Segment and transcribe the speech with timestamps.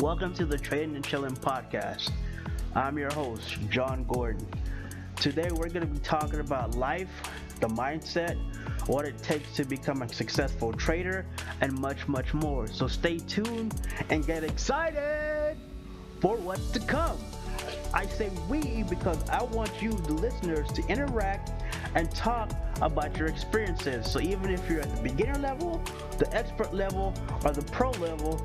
[0.00, 2.10] Welcome to the Trading and Chilling podcast.
[2.74, 4.48] I'm your host, John Gordon.
[5.16, 7.10] Today we're going to be talking about life,
[7.60, 8.38] the mindset,
[8.86, 11.26] what it takes to become a successful trader,
[11.60, 12.66] and much, much more.
[12.66, 13.78] So stay tuned
[14.08, 15.58] and get excited
[16.22, 17.18] for what's to come.
[17.92, 21.52] I say we because I want you, the listeners, to interact
[21.94, 24.10] and talk about your experiences.
[24.10, 25.82] So even if you're at the beginner level,
[26.16, 27.12] the expert level,
[27.44, 28.40] or the pro level,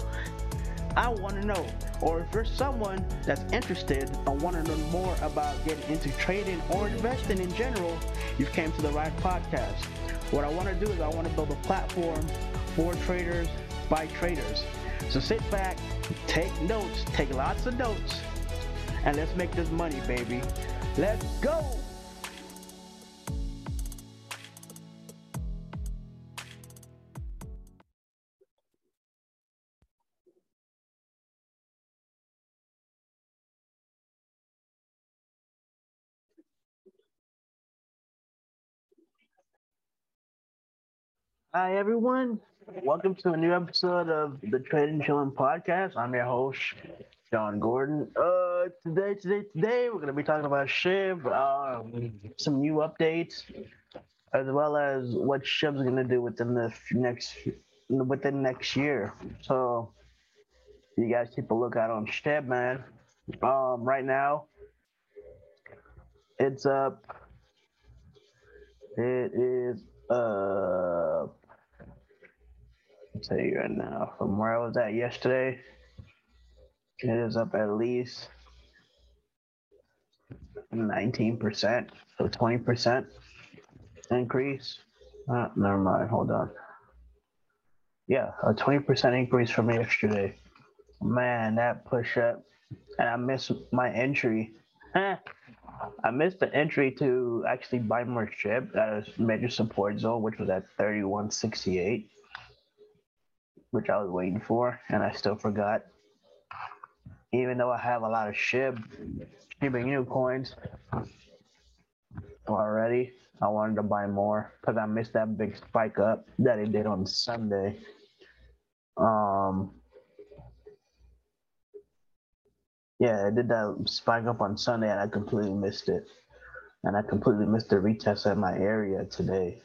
[0.95, 1.65] I want to know.
[2.01, 6.61] Or if you're someone that's interested and want to know more about getting into trading
[6.69, 7.97] or investing in general,
[8.37, 9.83] you've came to the right podcast.
[10.31, 12.25] What I want to do is I want to build a platform
[12.75, 13.47] for traders
[13.89, 14.63] by traders.
[15.09, 15.77] So sit back,
[16.27, 18.21] take notes, take lots of notes,
[19.03, 20.41] and let's make this money, baby.
[20.97, 21.84] Let's go!
[41.55, 42.41] Hi, everyone.
[42.83, 45.95] Welcome to a new episode of the Trade and Chilling podcast.
[45.95, 46.59] I'm your host,
[47.31, 48.11] John Gordon.
[48.13, 53.43] Uh, today, today, today, we're gonna be talking about Shib, um, some new updates,
[54.33, 57.37] as well as what Shib's gonna do within the next
[57.87, 59.13] within next year.
[59.39, 59.93] So,
[60.97, 62.83] you guys keep a lookout on Shib, man.
[63.41, 64.47] Um, right now,
[66.37, 67.01] it's up.
[68.97, 71.27] It is uh
[73.15, 75.57] I'll tell you right now, from where I was at yesterday,
[76.99, 78.27] it is up at least
[80.73, 83.05] 19%, so 20%
[84.11, 84.79] increase.
[85.29, 86.51] Uh, never mind, hold on.
[88.07, 90.35] Yeah, a 20% increase from yesterday.
[91.01, 92.43] Man, that push up.
[92.99, 94.55] And I missed my entry.
[94.95, 100.37] I missed the entry to actually buy more SHIB at a major support zone, which
[100.37, 102.09] was at 3168
[103.75, 105.83] which I was waiting for, and I still forgot.
[107.33, 108.81] Even though I have a lot of SHIB,
[109.61, 110.55] Shiba Inu coins
[112.47, 116.71] already, I wanted to buy more because I missed that big spike up that it
[116.71, 117.77] did on Sunday.
[118.95, 119.71] Um,
[122.99, 126.05] yeah, it did that spike up on Sunday, and I completely missed it.
[126.85, 129.61] And I completely missed the retest at my area today.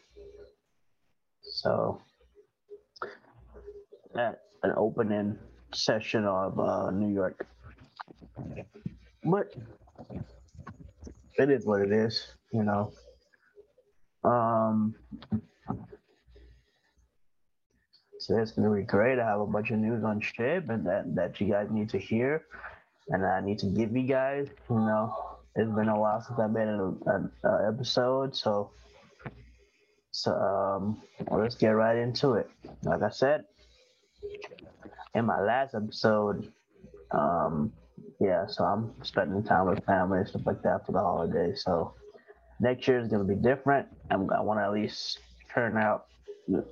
[1.43, 2.01] So
[4.17, 5.39] at an opening
[5.73, 7.47] session of uh, New York.
[9.25, 9.55] But
[11.39, 12.93] it is what it is, you know.
[14.25, 14.95] Um,
[18.19, 19.19] so it's gonna be great.
[19.19, 21.99] I have a bunch of news on SHIB and that that you guys need to
[21.99, 22.45] hear,
[23.09, 24.49] and I need to give you guys.
[24.69, 25.15] You know,
[25.57, 27.31] it's been a while since I've been an
[27.67, 28.71] episode, so
[30.13, 32.51] so um, let's get right into it.
[32.83, 33.45] Like I said,
[35.15, 36.53] in my last episode,
[37.11, 37.73] um,
[38.21, 41.63] yeah, so I'm spending time with family and stuff like that for the holidays.
[41.65, 41.95] So
[42.61, 43.89] next year is gonna be different.
[44.11, 45.19] I'm, I want to at least
[45.53, 46.07] turn out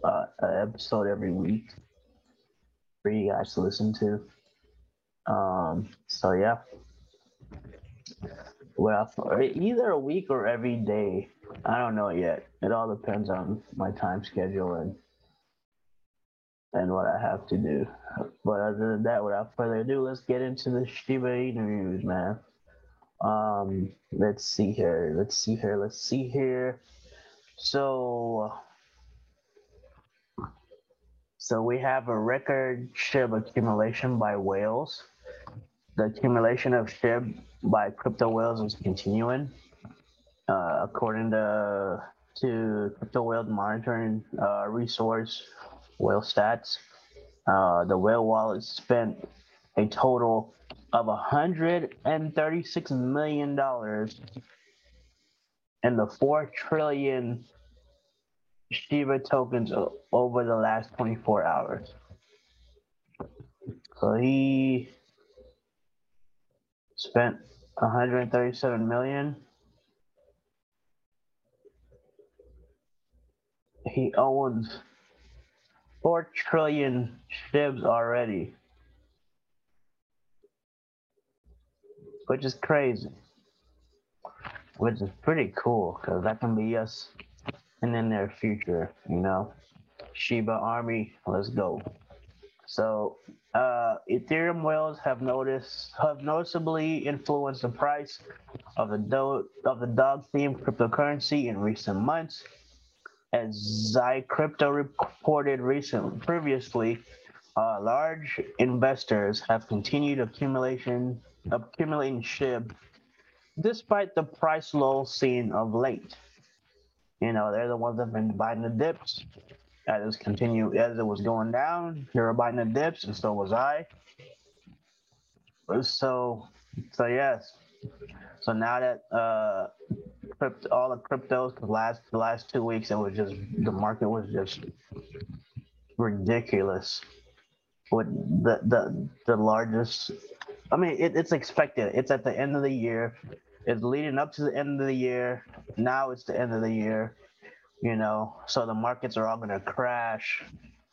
[0.05, 1.65] uh, an episode every week
[3.03, 5.33] for you guys to listen to.
[5.33, 6.59] Um, so yeah,
[8.77, 9.11] well,
[9.43, 11.29] either a week or every day.
[11.65, 12.47] I don't know yet.
[12.63, 14.95] It all depends on my time schedule and
[16.73, 17.87] and what I have to do.
[18.45, 22.39] But other than that, without further ado, let's get into the Shiba Inu news, man.
[23.21, 25.15] Um, let's see here.
[25.17, 25.77] Let's see here.
[25.77, 26.81] Let's see here.
[27.57, 28.53] So,
[31.39, 35.03] so we have a record SHIB accumulation by whales.
[35.97, 39.51] The accumulation of SHIB by crypto whales is continuing.
[40.49, 42.03] Uh, according to
[42.41, 45.43] to crypto whale monitoring uh, resource
[46.01, 46.79] WhaleStats.
[47.47, 49.27] Uh, the whale wallet spent
[49.77, 50.55] a total
[50.93, 53.59] of $136 million
[55.83, 57.45] in the 4 trillion
[58.71, 59.73] Shiba tokens
[60.13, 61.95] over the last 24 hours.
[63.99, 64.91] So he
[66.97, 67.37] spent
[67.75, 69.37] 137 million.
[73.87, 74.69] He owns
[76.03, 77.19] four trillion
[77.53, 78.55] SHIBs already,
[82.27, 83.09] which is crazy.
[84.77, 87.09] Which is pretty cool because that can be us
[87.83, 89.53] in the near future, you know.
[90.13, 91.83] Shiba Army, let's go.
[92.67, 93.17] So
[93.55, 98.21] uh, Ethereum whales have noticed have noticeably influenced the price
[98.77, 102.45] of the do- of the dog themed cryptocurrency in recent months.
[103.33, 106.99] As ZyCrypto reported recently previously,
[107.57, 111.21] uh, large investors have continued accumulation
[111.51, 112.73] accumulating SHIB
[113.61, 116.15] despite the price low seen of late.
[117.21, 119.25] You know, they're the ones that have been buying the dips
[119.89, 122.07] as it continue as it was going down.
[122.15, 123.87] They were buying the dips, and so was I.
[125.83, 126.47] So,
[126.93, 127.53] so yes.
[128.41, 129.69] So now that uh,
[130.71, 134.29] all the cryptos, the last the last two weeks, it was just the market was
[134.33, 134.61] just
[135.97, 137.01] ridiculous.
[137.91, 138.07] With
[138.43, 140.11] the the the largest,
[140.71, 141.93] I mean, it, it's expected.
[141.95, 143.17] It's at the end of the year.
[143.67, 145.45] It's leading up to the end of the year.
[145.77, 147.15] Now it's the end of the year
[147.83, 150.43] you know, so the markets are all going to crash.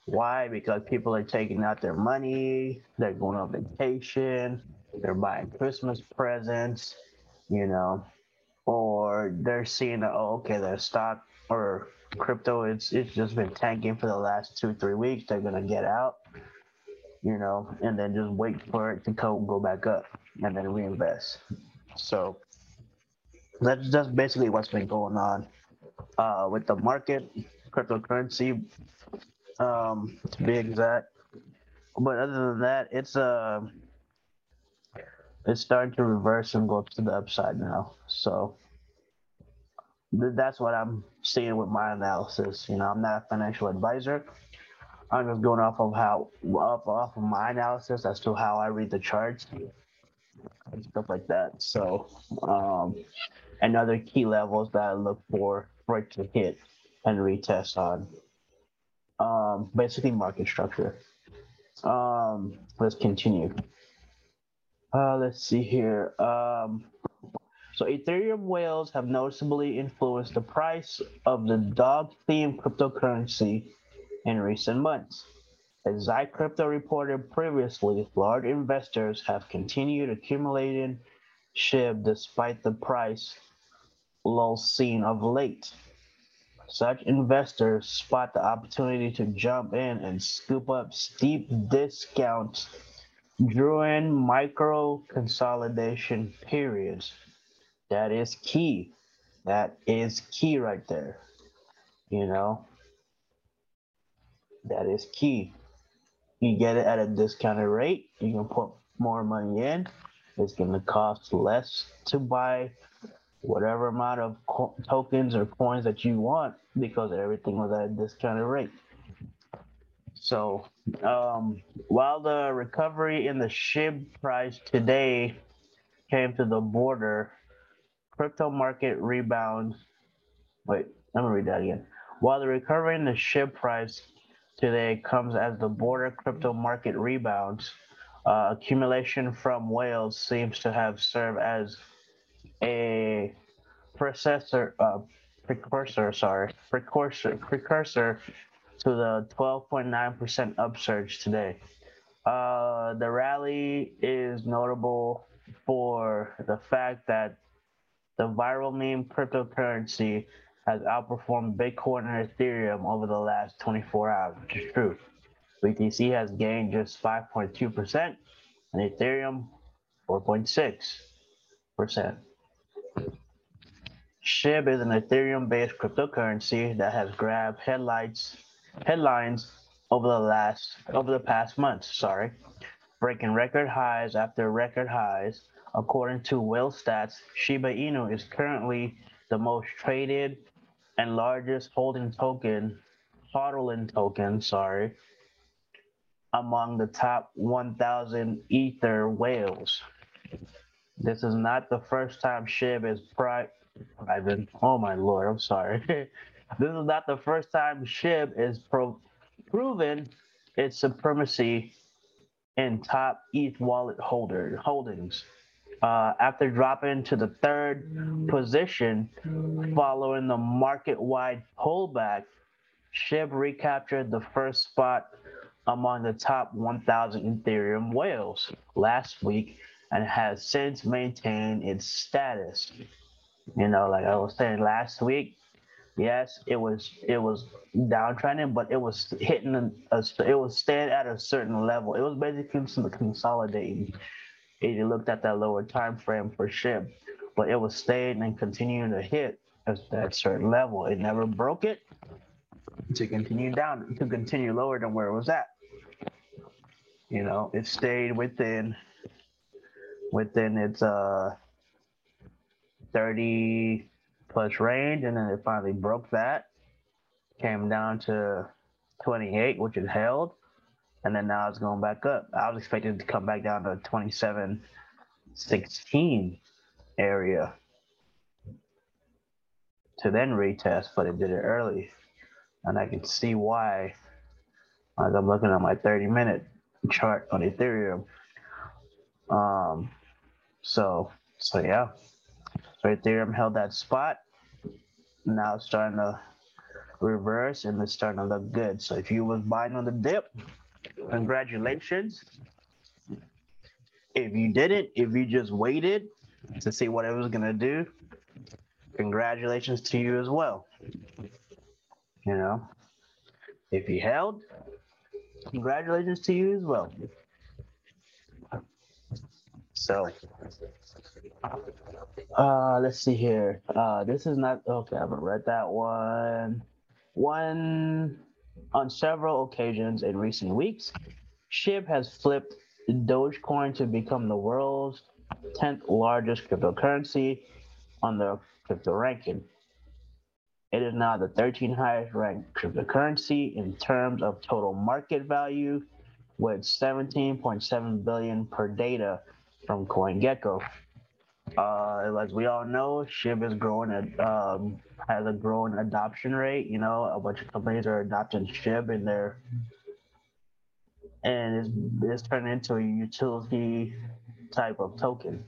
[0.06, 0.48] Why?
[0.48, 4.62] Because people are taking out their money, they're going on vacation,
[5.02, 6.96] they're buying Christmas presents,
[7.50, 8.06] you know,
[9.06, 11.88] or they're seeing that, oh, okay, their stock or
[12.18, 15.26] crypto, it's, it's just been tanking for the last two, three weeks.
[15.28, 16.18] They're to get out,
[17.24, 20.06] you know, and then just wait for it to go, go back up
[20.44, 21.40] and then reinvest.
[21.96, 22.38] So
[23.62, 25.48] that's just basically what's been going on
[26.18, 27.30] uh, with the market,
[27.72, 28.64] cryptocurrency,
[29.60, 31.08] um, to be exact.
[31.98, 33.62] But other than that, it's uh,
[35.48, 37.94] it's starting to reverse and go up to the upside now.
[38.08, 38.56] So
[40.12, 42.68] that's what I'm seeing with my analysis.
[42.70, 44.26] You know, I'm not a financial advisor.
[45.12, 48.68] I'm just going off of how off off of my analysis as to how I
[48.68, 49.48] read the charts
[50.72, 51.62] and stuff like that.
[51.62, 52.08] So,
[52.44, 52.96] um,
[53.62, 56.58] and other key levels that I look for for it to hit
[57.06, 58.08] and retest on.
[59.18, 60.96] Um, basically market structure.
[61.84, 63.54] Um, let's continue.
[64.94, 66.14] Uh, let's see here.
[66.20, 66.86] Um,
[67.76, 73.66] so Ethereum whales have noticeably influenced the price of the dog-themed cryptocurrency
[74.26, 75.26] in recent months.
[75.86, 81.00] As ZyCrypto reported previously, large investors have continued accumulating
[81.54, 83.38] SHIB despite the price
[84.24, 85.72] low seen of late.
[86.68, 92.70] Such investors spot the opportunity to jump in and scoop up steep discounts
[93.38, 97.14] during micro consolidation periods.
[97.90, 98.92] That is key.
[99.46, 101.18] That is key right there.
[102.10, 102.66] You know,
[104.66, 105.54] that is key.
[106.40, 109.88] You get it at a discounted rate, you can put more money in.
[110.38, 112.72] It's going to cost less to buy
[113.42, 117.88] whatever amount of co- tokens or coins that you want because everything was at a
[117.88, 118.72] discounted rate.
[120.14, 120.66] So,
[121.04, 125.36] um, while the recovery in the SHIB price today
[126.10, 127.32] came to the border,
[128.18, 129.76] crypto market rebound.
[130.66, 131.86] Wait, let me read that again.
[132.22, 134.02] While the recovery in the SHIB price
[134.58, 137.72] today comes as the border crypto market rebounds,
[138.26, 141.78] uh, accumulation from whales seems to have served as
[142.64, 143.34] a
[143.98, 145.00] processor, uh,
[145.46, 148.20] precursor, sorry, precursor, precursor
[148.80, 151.58] to the 12.9% upsurge today.
[152.26, 155.28] Uh, the rally is notable
[155.66, 157.38] for the fact that
[158.18, 160.26] the viral meme cryptocurrency
[160.68, 164.98] has outperformed Bitcoin and Ethereum over the last 24 hours, which is true.
[165.64, 168.16] BTC has gained just 5.2%
[168.74, 169.48] and Ethereum
[170.10, 172.18] 4.6%.
[174.24, 178.38] SHIB is an Ethereum-based cryptocurrency that has grabbed headlights
[178.86, 179.52] headlines
[179.92, 182.32] over the last over the past months, sorry,
[183.00, 185.42] breaking record highs after record highs.
[185.78, 188.96] According to WhaleStats, Shiba Inu is currently
[189.30, 190.38] the most traded
[190.98, 192.80] and largest holding token,
[193.34, 194.94] HODLing token, sorry,
[196.34, 199.82] among the top 1,000 Ether whales.
[200.98, 203.50] This is not the first time SHIB is pri-
[203.98, 204.48] private.
[204.62, 205.84] Oh my lord, I'm sorry.
[205.88, 208.98] this is not the first time SHIB is pro-
[209.52, 210.08] proven
[210.56, 211.74] its supremacy
[212.56, 215.26] in top ETH wallet holder holdings.
[215.82, 219.10] Uh, after dropping to the third position
[219.76, 222.24] following the market-wide pullback,
[222.94, 225.08] SHIB recaptured the first spot
[225.68, 229.60] among the top 1,000 Ethereum whales last week
[229.92, 232.72] and has since maintained its status.
[233.58, 235.38] You know, like I was saying last week,
[235.98, 239.56] yes, it was it was downtrending, but it was hitting
[239.92, 241.94] a it was staying at a certain level.
[241.94, 243.94] It was basically consolidating.
[244.74, 246.88] You looked at that lower time frame for SHIB,
[247.36, 250.86] but it was staying and continuing to hit at that certain level.
[250.86, 251.82] It never broke it
[252.96, 255.48] to continue down to continue lower than where it was at.
[257.10, 258.76] You know, it stayed within
[260.12, 261.36] within its uh
[262.94, 263.88] 30
[264.30, 266.48] plus range, and then it finally broke that,
[267.42, 268.48] came down to
[269.04, 270.32] 28, which it held,
[271.06, 272.28] and then now it's going back up.
[272.34, 274.62] I was expecting to come back down to 27,
[275.36, 276.40] 16
[276.98, 277.54] area
[280.00, 281.92] to then retest, but it did it early,
[282.66, 283.94] and I can see why.
[285.00, 286.46] As I'm looking at my 30 minute
[286.90, 288.06] chart on Ethereum.
[289.30, 289.92] Um,
[290.62, 291.90] so so yeah,
[292.82, 294.20] so Ethereum held that spot.
[295.26, 296.20] Now it's starting to
[297.00, 298.82] reverse and it's starting to look good.
[298.82, 300.30] So if you was buying on the dip,
[301.10, 302.24] congratulations.
[304.14, 306.08] If you didn't, if you just waited
[306.62, 307.86] to see what it was gonna do,
[308.96, 310.66] congratulations to you as well.
[312.26, 312.68] You know,
[313.72, 314.42] if you held,
[315.52, 316.92] congratulations to you as well.
[319.74, 320.10] So,
[322.38, 323.62] uh, let's see here.
[323.68, 324.96] Uh, this is not okay.
[324.96, 326.64] I haven't read that one.
[327.14, 328.20] One
[328.76, 330.92] on several occasions in recent weeks,
[331.50, 332.56] SHIB has flipped
[332.90, 335.02] Dogecoin to become the world's
[335.62, 337.40] 10th largest cryptocurrency
[338.04, 339.42] on the crypto ranking.
[340.74, 345.82] It is now the 13th highest ranked cryptocurrency in terms of total market value,
[346.38, 349.22] with 17.7 billion per data
[349.66, 350.62] from CoinGecko.
[351.58, 356.68] Uh, as we all know, SHIB is growing at um, has a growing adoption rate.
[356.68, 359.38] You know, a bunch of companies are adopting SHIB in their
[361.24, 361.70] and it's,
[362.04, 363.94] it's turned into a utility
[364.52, 365.44] type of token,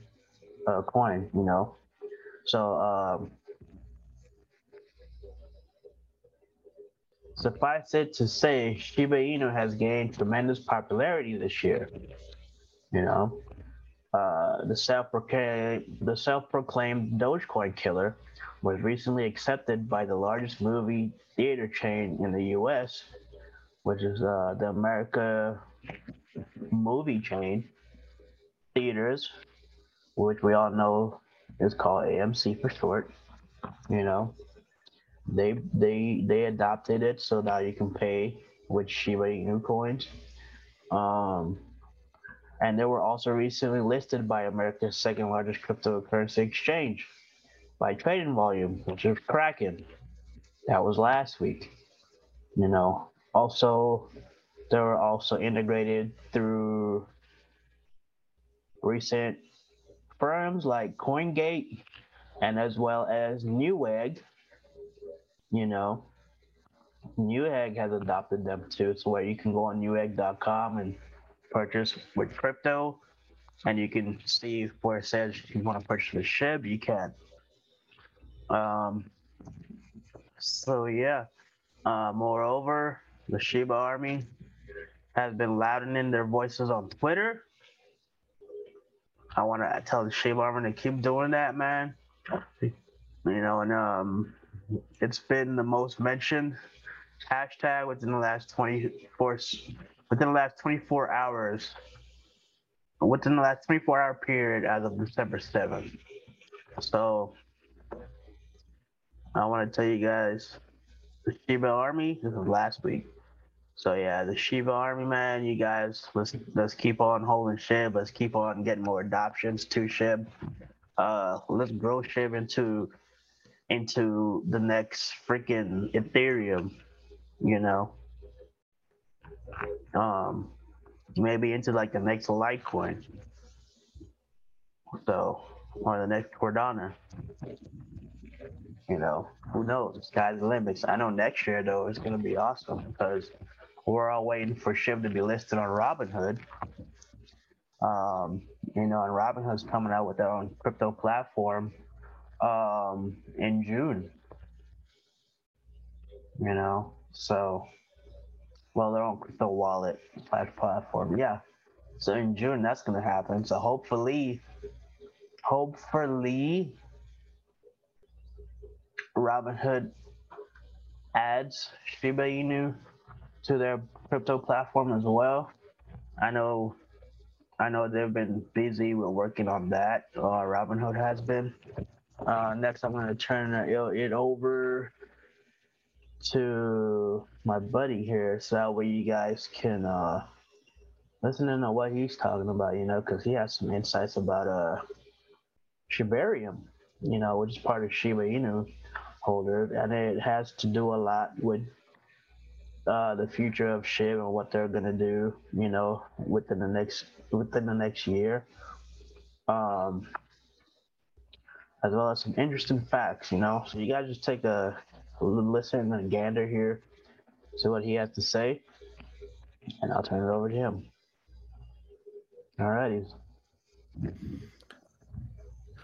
[0.66, 1.28] uh, coin.
[1.34, 1.76] You know,
[2.44, 3.30] so um,
[7.34, 11.88] suffice it to say, Shiba Inu has gained tremendous popularity this year.
[12.92, 13.40] You know,
[14.14, 18.16] uh, the self-proclaimed the self-proclaimed Dogecoin killer
[18.62, 23.04] was recently accepted by the largest movie theater chain in the U.S.,
[23.82, 25.60] which is uh, the America
[26.70, 27.68] Movie Chain
[28.74, 29.30] Theaters,
[30.16, 31.20] which we all know
[31.60, 33.10] is called AMC for short.
[33.90, 34.34] You know,
[35.26, 38.36] they they they adopted it so now you can pay
[38.68, 40.06] with Shiba Inu coins.
[40.90, 41.58] Um,
[42.60, 47.06] and they were also recently listed by America's second largest cryptocurrency exchange
[47.78, 49.84] by trading volume, which is Kraken.
[50.66, 51.70] That was last week.
[52.56, 54.08] You know, also
[54.70, 57.06] they were also integrated through
[58.82, 59.38] recent
[60.18, 61.82] firms like CoinGate
[62.42, 64.18] and as well as Newegg.
[65.50, 66.04] You know,
[67.16, 70.96] Newegg has adopted them too, so where you can go on Newegg.com and
[71.50, 72.98] purchase with crypto,
[73.66, 77.12] and you can see where it says you want to purchase the SHIB, you can.
[78.50, 79.10] Um,
[80.38, 81.24] so yeah.
[81.84, 84.24] Uh, moreover, the Shiba Army
[85.14, 87.44] has been loudening their voices on Twitter.
[89.36, 91.94] I want to tell the Shiba Army to keep doing that, man.
[92.60, 92.72] You
[93.24, 94.34] know, and um,
[95.00, 96.56] it's been the most mentioned
[97.30, 99.38] hashtag within the last 24
[100.10, 101.70] within the last 24 hours,
[103.00, 105.96] within the last 24 hour period as of December 7th.
[106.80, 107.34] So
[109.34, 110.58] I want to tell you guys
[111.24, 113.06] the Shiba Army, this was last week.
[113.76, 117.94] So yeah, the Shiba Army, man, you guys, let's let's keep on holding SHIB.
[117.94, 120.26] Let's keep on getting more adoptions to SHIB.
[120.96, 122.90] Uh, let's grow SHIB into
[123.70, 126.72] into the next freaking Ethereum.
[127.40, 127.92] You know,
[129.94, 130.50] um,
[131.16, 133.04] maybe into like the next Litecoin.
[135.06, 135.40] So,
[135.74, 136.92] or the next Cardano.
[138.88, 140.08] You know, who knows?
[140.10, 140.84] Sky's the limits.
[140.88, 143.30] I know next year though it's gonna be awesome because
[143.86, 146.38] we're all waiting for SHIB to be listed on Robinhood.
[147.82, 148.42] Um,
[148.74, 151.72] you know, and Robinhood's coming out with their own crypto platform
[152.42, 154.10] um, in June.
[156.40, 157.64] You know, so
[158.78, 161.18] well, their own crypto wallet slash platform.
[161.18, 161.40] Yeah.
[161.98, 163.44] So in June, that's going to happen.
[163.44, 164.40] So hopefully,
[165.42, 166.72] hopefully,
[169.16, 169.90] Robinhood
[171.16, 172.72] adds Shiba Inu
[173.42, 175.50] to their crypto platform as well.
[176.22, 176.76] I know,
[177.58, 180.04] I know they've been busy with working on that.
[180.16, 181.52] Uh, Robinhood has been.
[182.24, 184.92] Uh, next, I'm going to turn it over
[186.32, 190.24] to my buddy here, so that way you guys can uh,
[191.22, 192.74] listen to know what he's talking about.
[192.74, 194.80] You know, because he has some insights about uh,
[195.92, 196.58] Shibarium,
[197.00, 198.66] you know, which is part of Shiba Inu
[199.20, 201.62] holder, and it has to do a lot with
[202.86, 207.04] uh, the future of Shib and what they're gonna do, you know, within the next
[207.30, 208.44] within the next year.
[209.46, 210.06] Um,
[211.84, 213.64] as well as some interesting facts, you know.
[213.66, 214.76] So you guys just take a
[215.20, 216.80] listen and gander here,
[217.56, 218.60] see what he has to say,
[219.82, 220.84] and I'll turn it over to him.
[222.60, 223.04] All righty.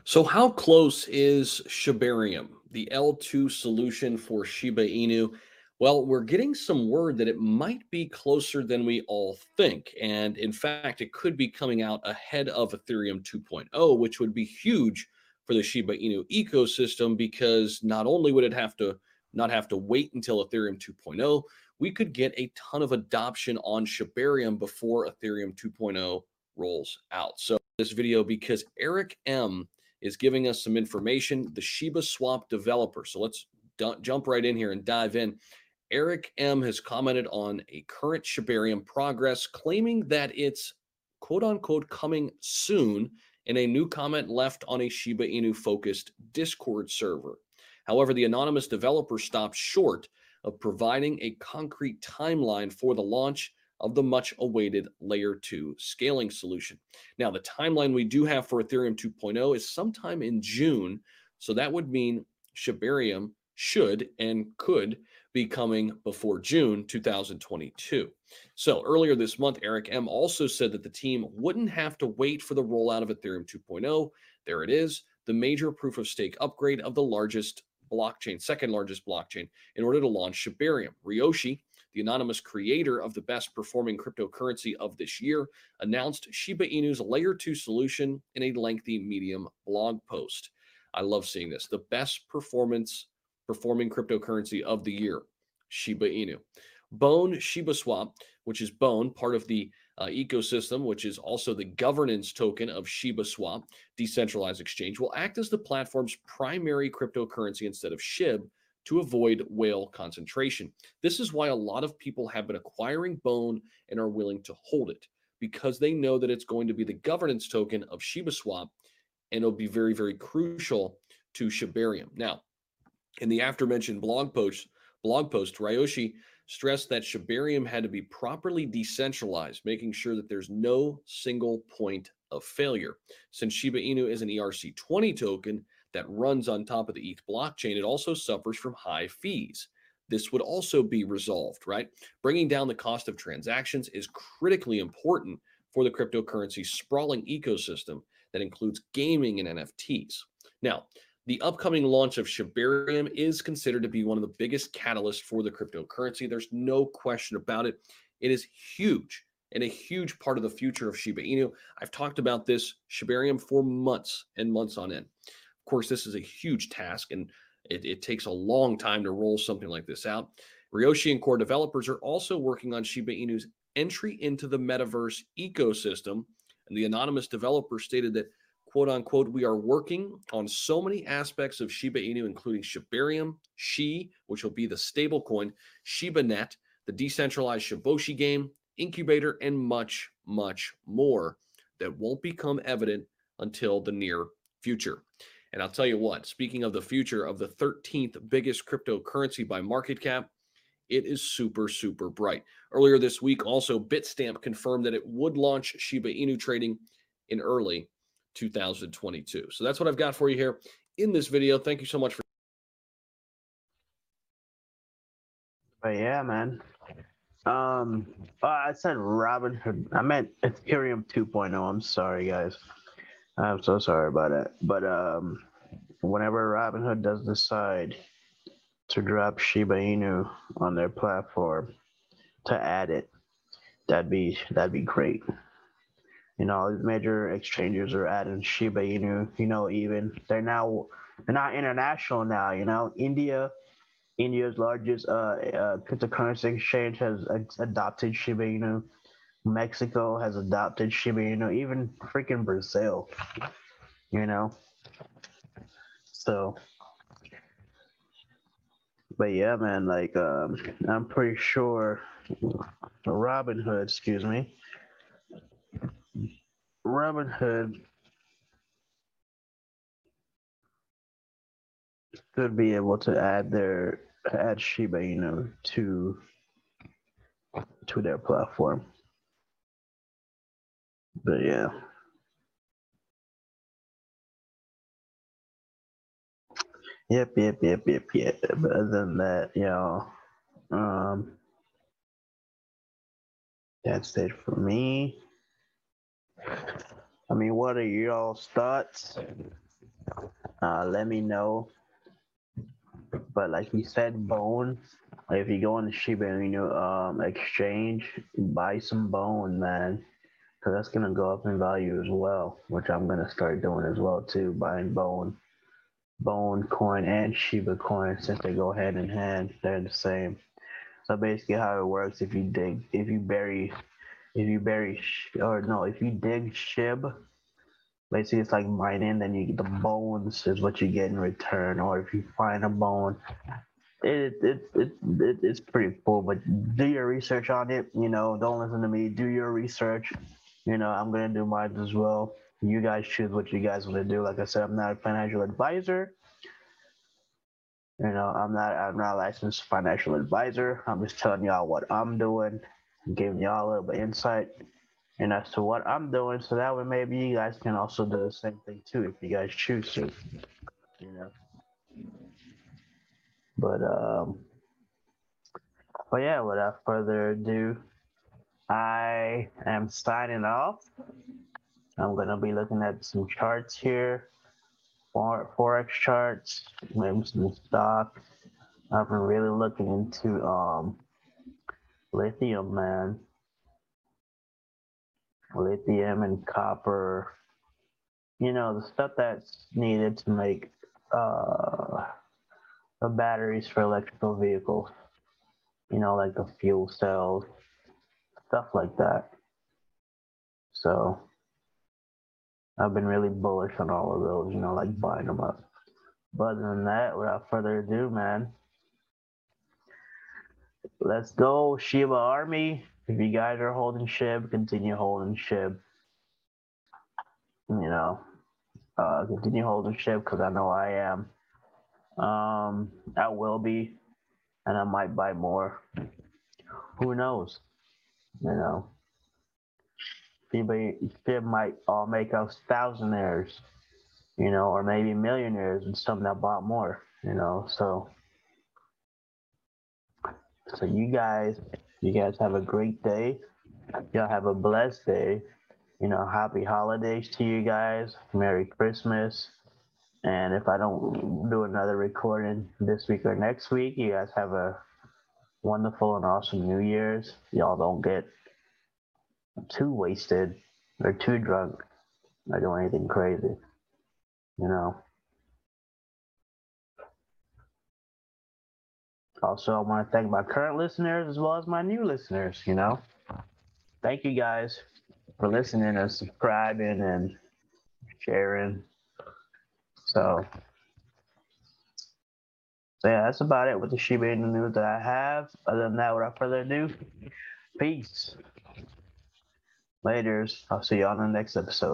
[0.05, 5.33] So, how close is Shibarium, the L2 solution for Shiba Inu?
[5.81, 9.93] Well, we're getting some word that it might be closer than we all think.
[10.01, 14.45] And in fact, it could be coming out ahead of Ethereum 2.0, which would be
[14.45, 15.09] huge
[15.47, 18.97] for the Shiba Inu ecosystem because not only would it have to
[19.37, 21.43] not have to wait until Ethereum 2.0,
[21.79, 26.23] we could get a ton of adoption on Shibarium before Ethereum 2.0
[26.57, 27.39] rolls out.
[27.39, 29.69] So this video because Eric M
[30.01, 33.05] is giving us some information, the Shiba Swap developer.
[33.05, 33.47] So let's
[33.79, 35.37] d- jump right in here and dive in.
[35.91, 40.75] Eric M has commented on a current Shibarium progress, claiming that it's
[41.21, 43.11] quote unquote coming soon
[43.47, 47.39] in a new comment left on a Shiba Inu focused Discord server.
[47.85, 50.09] However, the anonymous developer stopped short
[50.43, 56.31] of providing a concrete timeline for the launch of the much awaited layer 2 scaling
[56.31, 56.79] solution.
[57.19, 61.01] Now, the timeline we do have for Ethereum 2.0 is sometime in June.
[61.39, 62.25] So that would mean
[62.57, 64.99] Shibarium should and could
[65.33, 68.11] be coming before June 2022.
[68.55, 72.43] So earlier this month, Eric M also said that the team wouldn't have to wait
[72.43, 74.11] for the rollout of Ethereum 2.0.
[74.47, 79.07] There it is, the major proof of stake upgrade of the largest blockchain, second largest
[79.07, 80.95] blockchain, in order to launch Shibarium.
[81.07, 81.61] Ryoshi,
[81.95, 85.47] the anonymous creator of the best performing cryptocurrency of this year,
[85.81, 90.51] announced Shiba Inu's layer 2 solution in a lengthy Medium blog post.
[90.93, 91.67] I love seeing this.
[91.67, 93.07] The best performance
[93.47, 95.23] performing cryptocurrency of the year,
[95.69, 96.37] Shiba Inu.
[96.93, 101.65] Bone Shiba Swap, which is Bone, part of the uh, ecosystem, which is also the
[101.65, 107.93] governance token of Shiba Swap, decentralized exchange, will act as the platform's primary cryptocurrency instead
[107.93, 108.49] of SHIB
[108.87, 110.71] to avoid whale concentration.
[111.03, 114.55] This is why a lot of people have been acquiring Bone and are willing to
[114.63, 115.07] hold it
[115.41, 118.71] because they know that it's going to be the governance token of Shiba Swap
[119.33, 120.99] and it'll be very, very crucial
[121.35, 122.09] to Shibarium.
[122.17, 122.43] Now,
[123.21, 124.69] in the aforementioned blog post,
[125.03, 126.15] blog post, Ryoshi
[126.47, 132.11] stressed that Shibarium had to be properly decentralized, making sure that there's no single point
[132.31, 132.97] of failure.
[133.31, 137.77] Since Shiba Inu is an ERC20 token that runs on top of the ETH blockchain,
[137.77, 139.69] it also suffers from high fees.
[140.09, 141.89] This would also be resolved, right?
[142.23, 145.41] Bringing down the cost of transactions is critically important
[145.73, 148.03] for the cryptocurrency sprawling ecosystem
[148.33, 150.15] that includes gaming and NFTs.
[150.63, 150.85] Now,
[151.27, 155.43] the upcoming launch of Shibarium is considered to be one of the biggest catalysts for
[155.43, 156.29] the cryptocurrency.
[156.29, 157.81] There's no question about it.
[158.21, 161.51] It is huge and a huge part of the future of Shiba Inu.
[161.81, 165.07] I've talked about this Shibarium for months and months on end.
[165.27, 167.31] Of course, this is a huge task and
[167.71, 170.29] it, it takes a long time to roll something like this out.
[170.75, 176.25] Ryoshi and core developers are also working on Shiba Inu's entry into the metaverse ecosystem.
[176.69, 178.31] And the anonymous developer stated that
[178.75, 184.11] quote unquote, we are working on so many aspects of Shiba Inu, including Shibarium, Shi,
[184.27, 185.53] which will be the stable coin,
[185.87, 191.39] ShibaNet, the decentralized Shiboshi game, incubator, and much, much more
[191.79, 193.05] that won't become evident
[193.39, 194.27] until the near
[194.61, 195.05] future.
[195.53, 199.61] And I'll tell you what, speaking of the future of the 13th biggest cryptocurrency by
[199.61, 200.31] market cap,
[200.89, 202.43] it is super, super bright.
[202.73, 206.77] Earlier this week, also Bitstamp confirmed that it would launch Shiba Inu trading
[207.29, 207.89] in early
[208.35, 209.49] 2022.
[209.51, 210.59] So that's what I've got for you here
[210.99, 211.59] in this video.
[211.59, 212.23] Thank you so much for.
[215.83, 216.61] But yeah, man.
[217.47, 218.07] Um,
[218.43, 219.89] uh, I said Robinhood.
[219.93, 221.55] I meant Ethereum 2.0.
[221.55, 222.57] I'm sorry, guys.
[223.37, 224.51] I'm so sorry about it.
[224.63, 225.43] But um,
[226.01, 227.97] whenever Robinhood does decide
[228.89, 231.75] to drop Shiba Inu on their platform
[232.47, 233.11] to add it,
[233.89, 235.23] that'd be that'd be great.
[236.39, 239.29] You know, major exchanges are adding Shiba Inu.
[239.39, 240.87] You know, even they're now
[241.25, 242.51] they're not international now.
[242.53, 243.51] You know, India
[244.19, 247.27] India's largest uh, uh, cryptocurrency exchange has
[247.59, 248.83] adopted Shiba Inu.
[249.45, 251.55] Mexico has adopted Shiba Inu.
[251.55, 253.09] Even freaking Brazil,
[254.13, 254.53] you know.
[256.13, 256.57] So,
[259.19, 260.57] but yeah, man, like um,
[260.89, 262.01] I'm pretty sure
[263.07, 264.55] Robinhood, excuse me,
[266.87, 267.75] Robinhood
[272.37, 274.01] should be able to add their
[274.33, 276.19] add Shiba Inu to
[277.89, 278.85] to their platform.
[281.25, 281.69] But yeah.
[287.11, 288.41] Yep, yep, yep, yep, yep.
[288.59, 290.07] But other than that, know,
[290.73, 291.33] um,
[293.85, 295.19] that's it for me.
[297.31, 299.19] I mean, what are y'all's thoughts?
[300.63, 301.69] Uh, let me know
[303.35, 304.79] but like you said, bone.
[305.31, 308.05] If you go on the Shiba Inu um, exchange,
[308.37, 310.05] buy some bone, man,
[310.59, 312.59] because that's gonna go up in value as well.
[312.69, 315.37] Which I'm gonna start doing as well too, buying bone,
[316.21, 319.55] bone coin and Shiba coin since they go hand in hand.
[319.63, 320.37] They're the same.
[321.05, 323.73] So basically, how it works: if you dig, if you bury,
[324.35, 325.01] if you bury,
[325.41, 327.15] or no, if you dig Shib
[328.15, 331.81] basically it's like mining then you get the bones is what you get in return
[331.81, 333.17] or if you find a bone
[334.05, 336.39] it, it, it, it, it's pretty cool but
[336.77, 340.13] do your research on it you know don't listen to me do your research
[340.65, 342.35] you know i'm gonna do mine as well.
[342.63, 344.97] You guys choose what you guys want to do like i said i'm not a
[344.97, 346.15] financial advisor.
[347.99, 351.85] You know i'm not i'm not a licensed financial advisor i'm just telling y'all what
[351.91, 352.61] i'm doing
[353.13, 354.49] giving y'all a little bit insight
[355.19, 358.25] and as to what I'm doing, so that way maybe you guys can also do
[358.25, 360.11] the same thing too if you guys choose to,
[360.99, 361.31] you know.
[363.57, 364.39] But um,
[366.11, 367.77] but yeah, without further ado,
[368.69, 370.85] I am signing off.
[371.97, 374.31] I'm gonna be looking at some charts here,
[375.15, 378.21] forex charts, maybe some stocks.
[378.91, 380.97] I've been really looking into um
[382.15, 383.19] lithium, man
[385.55, 387.33] lithium and copper,
[388.39, 390.71] you know, the stuff that's needed to make
[391.13, 392.05] uh,
[393.01, 394.91] the batteries for electrical vehicles,
[395.91, 397.45] you know, like the fuel cells,
[398.49, 399.31] stuff like that.
[400.73, 401.19] So
[402.79, 405.63] I've been really bullish on all of those, you know, like buying them up.
[406.37, 408.49] But other than that, without further ado, man,
[411.01, 412.85] let's go, Shiba Army.
[413.07, 415.77] If you guys are holding SHIB, continue holding SHIB.
[417.69, 418.21] You know,
[418.99, 422.25] uh, continue holding SHIB because I know I am.
[422.25, 423.93] Um, I will be,
[424.67, 425.81] and I might buy more.
[426.99, 427.61] Who knows?
[428.43, 428.87] You know,
[430.55, 433.61] anybody SHIB might all make us thousandaires,
[434.39, 437.67] you know, or maybe millionaires and some that bought more, you know.
[437.69, 438.09] So,
[440.75, 441.57] so you guys
[442.01, 443.39] you guys have a great day.
[444.13, 445.41] Y'all have a blessed day.
[446.01, 448.17] You know, happy holidays to you guys.
[448.33, 449.51] Merry Christmas.
[450.23, 454.53] And if I don't do another recording this week or next week, you guys have
[454.53, 454.77] a
[455.63, 457.37] wonderful and awesome New Year's.
[457.53, 458.25] Y'all don't get
[459.71, 460.57] too wasted
[461.03, 461.77] or too drunk
[462.51, 463.57] or do anything crazy.
[464.59, 464.97] You know.
[469.45, 472.63] Also, I want to thank my current listeners as well as my new listeners.
[472.67, 472.99] You know,
[474.03, 474.81] thank you guys
[475.39, 477.37] for listening and subscribing and
[478.21, 478.83] sharing.
[480.07, 480.47] So,
[483.01, 485.49] so yeah, that's about it with the Shiba Inu news that I have.
[485.67, 486.89] Other than that, without further ado,
[487.79, 488.35] peace.
[490.07, 490.65] Laters.
[490.71, 491.94] I'll see you on the next episode.